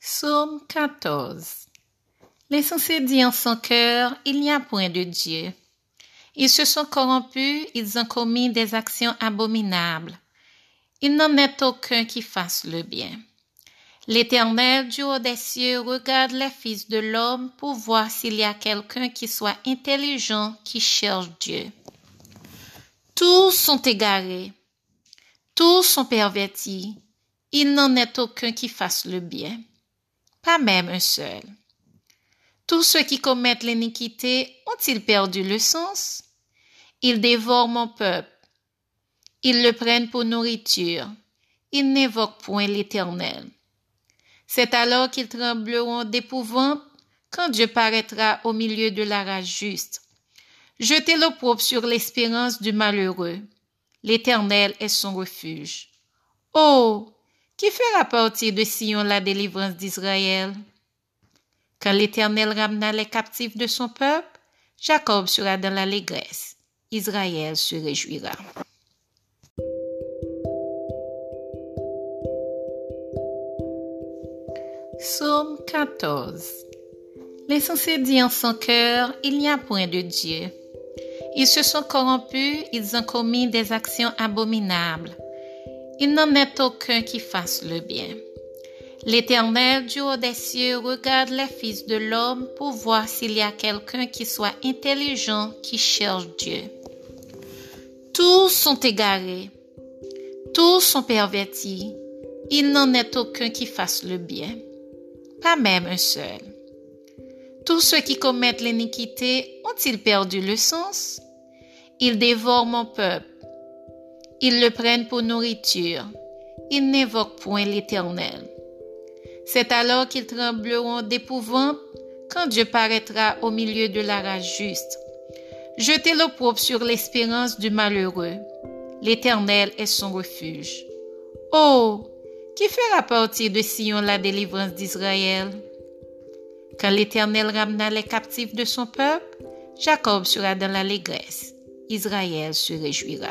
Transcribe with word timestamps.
Psaume 0.00 0.60
14 0.68 1.66
L'insensé 2.50 3.00
dit 3.00 3.24
en 3.24 3.32
son 3.32 3.56
cœur, 3.56 4.16
il 4.24 4.40
n'y 4.40 4.52
a 4.52 4.60
point 4.60 4.88
de 4.88 5.02
Dieu. 5.02 5.52
Ils 6.36 6.50
se 6.50 6.64
sont 6.64 6.84
corrompus, 6.84 7.66
ils 7.74 7.98
ont 7.98 8.04
commis 8.04 8.50
des 8.50 8.74
actions 8.74 9.16
abominables. 9.20 10.18
Il 11.00 11.16
n'en 11.16 11.36
est 11.36 11.60
aucun 11.62 12.04
qui 12.04 12.22
fasse 12.22 12.64
le 12.64 12.82
bien. 12.82 13.10
L'Éternel 14.06 14.88
du 14.88 15.02
haut 15.02 15.18
des 15.18 15.34
cieux 15.34 15.80
regarde 15.80 16.32
les 16.32 16.50
fils 16.50 16.88
de 16.88 16.98
l'homme 16.98 17.50
pour 17.56 17.74
voir 17.74 18.08
s'il 18.08 18.34
y 18.34 18.44
a 18.44 18.54
quelqu'un 18.54 19.08
qui 19.08 19.26
soit 19.26 19.58
intelligent, 19.66 20.54
qui 20.62 20.78
cherche 20.78 21.30
Dieu. 21.40 21.66
Tous 23.16 23.50
sont 23.50 23.82
égarés, 23.82 24.52
tous 25.56 25.82
sont 25.82 26.04
pervertis, 26.04 26.94
il 27.50 27.74
n'en 27.74 27.96
est 27.96 28.18
aucun 28.18 28.52
qui 28.52 28.68
fasse 28.68 29.06
le 29.06 29.18
bien, 29.18 29.58
pas 30.46 30.58
même 30.58 30.88
un 30.88 31.00
seul. 31.00 31.42
Tous 32.68 32.84
ceux 32.84 33.02
qui 33.02 33.18
commettent 33.18 33.64
l'iniquité 33.64 34.56
ont-ils 34.66 35.04
perdu 35.04 35.42
le 35.42 35.58
sens? 35.58 36.22
Ils 37.02 37.20
dévorent 37.20 37.66
mon 37.66 37.88
peuple, 37.88 38.30
ils 39.42 39.64
le 39.64 39.72
prennent 39.72 40.08
pour 40.08 40.24
nourriture, 40.24 41.08
ils 41.72 41.92
n'évoquent 41.92 42.40
point 42.42 42.68
l'Éternel. 42.68 43.44
C'est 44.46 44.72
alors 44.72 45.10
qu'ils 45.10 45.28
trembleront 45.28 46.04
d'épouvante 46.04 46.80
quand 47.30 47.48
Dieu 47.48 47.66
paraîtra 47.66 48.40
au 48.44 48.52
milieu 48.52 48.92
de 48.92 49.02
la 49.02 49.24
rage 49.24 49.58
juste. 49.58 50.02
Jetez 50.78 51.16
l'opprobre 51.16 51.60
sur 51.60 51.84
l'espérance 51.84 52.62
du 52.62 52.72
malheureux. 52.72 53.40
L'Éternel 54.04 54.76
est 54.78 54.86
son 54.86 55.12
refuge. 55.16 55.88
Oh, 56.54 57.12
qui 57.56 57.70
fera 57.70 58.04
partie 58.04 58.52
de 58.52 58.64
Sion 58.64 59.02
la 59.02 59.20
délivrance 59.20 59.76
d'Israël? 59.76 60.52
Quand 61.80 61.92
l'Éternel 61.92 62.52
ramena 62.52 62.92
les 62.92 63.06
captifs 63.06 63.56
de 63.56 63.66
son 63.66 63.88
peuple, 63.88 64.40
Jacob 64.80 65.26
sera 65.26 65.56
dans 65.56 65.72
l'allégresse. 65.72 66.56
Israël 66.90 67.56
se 67.56 67.76
réjouira. 67.76 68.32
Psaume 74.98 75.58
14 75.66 76.42
L'insensé 77.48 77.98
dit 77.98 78.22
en 78.22 78.28
son 78.28 78.54
cœur, 78.54 79.14
il 79.22 79.38
n'y 79.38 79.48
a 79.48 79.56
point 79.56 79.86
de 79.86 80.00
Dieu. 80.00 80.50
Ils 81.36 81.46
se 81.46 81.62
sont 81.62 81.82
corrompus, 81.82 82.64
ils 82.72 82.96
ont 82.96 83.02
commis 83.02 83.48
des 83.48 83.72
actions 83.72 84.12
abominables. 84.18 85.16
Il 85.98 86.12
n'en 86.12 86.34
est 86.34 86.60
aucun 86.60 87.02
qui 87.02 87.20
fasse 87.20 87.62
le 87.62 87.80
bien. 87.80 88.08
L'Éternel 89.04 89.86
du 89.86 90.00
haut 90.00 90.16
des 90.16 90.34
cieux 90.34 90.78
regarde 90.78 91.30
les 91.30 91.46
fils 91.46 91.86
de 91.86 91.96
l'homme 91.96 92.48
pour 92.56 92.72
voir 92.72 93.08
s'il 93.08 93.32
y 93.32 93.40
a 93.40 93.52
quelqu'un 93.52 94.06
qui 94.06 94.26
soit 94.26 94.54
intelligent, 94.64 95.52
qui 95.62 95.78
cherche 95.78 96.26
Dieu. 96.38 96.62
Tous 98.12 98.48
sont 98.48 98.80
égarés, 98.80 99.50
tous 100.54 100.80
sont 100.80 101.02
pervertis, 101.02 101.92
il 102.50 102.72
n'en 102.72 102.92
est 102.94 103.16
aucun 103.16 103.50
qui 103.50 103.66
fasse 103.66 104.02
le 104.02 104.18
bien, 104.18 104.56
pas 105.40 105.56
même 105.56 105.86
un 105.86 105.96
seul. 105.96 106.40
Tous 107.64 107.80
ceux 107.80 108.00
qui 108.00 108.16
commettent 108.16 108.60
l'iniquité 108.60 109.60
ont-ils 109.64 109.98
perdu 109.98 110.40
le 110.40 110.56
sens? 110.56 111.20
Ils 112.00 112.18
dévorent 112.18 112.66
mon 112.66 112.86
peuple. 112.86 113.35
Ils 114.40 114.60
le 114.60 114.70
prennent 114.70 115.08
pour 115.08 115.22
nourriture. 115.22 116.04
Ils 116.70 116.90
n'évoquent 116.90 117.40
point 117.40 117.64
l'Éternel. 117.64 118.42
C'est 119.46 119.72
alors 119.72 120.08
qu'ils 120.08 120.26
trembleront 120.26 121.02
d'épouvante 121.02 121.78
quand 122.30 122.46
Dieu 122.46 122.64
paraîtra 122.64 123.36
au 123.42 123.50
milieu 123.50 123.88
de 123.88 124.00
la 124.00 124.20
rage 124.20 124.56
juste. 124.58 124.98
Jetez 125.78 126.14
l'opprobre 126.14 126.58
sur 126.58 126.82
l'espérance 126.82 127.58
du 127.58 127.70
malheureux. 127.70 128.36
L'Éternel 129.02 129.70
est 129.78 129.86
son 129.86 130.12
refuge. 130.12 130.84
Oh, 131.52 132.00
qui 132.56 132.64
fera 132.64 133.02
partie 133.02 133.50
de 133.50 133.62
Sion 133.62 134.00
la 134.00 134.18
délivrance 134.18 134.72
d'Israël? 134.72 135.48
Quand 136.80 136.90
l'Éternel 136.90 137.46
ramena 137.46 137.90
les 137.90 138.02
captifs 138.02 138.54
de 138.54 138.64
son 138.64 138.86
peuple, 138.86 139.44
Jacob 139.78 140.24
sera 140.24 140.54
dans 140.54 140.72
l'allégresse. 140.72 141.54
Israël 141.88 142.54
se 142.54 142.72
réjouira. 142.72 143.28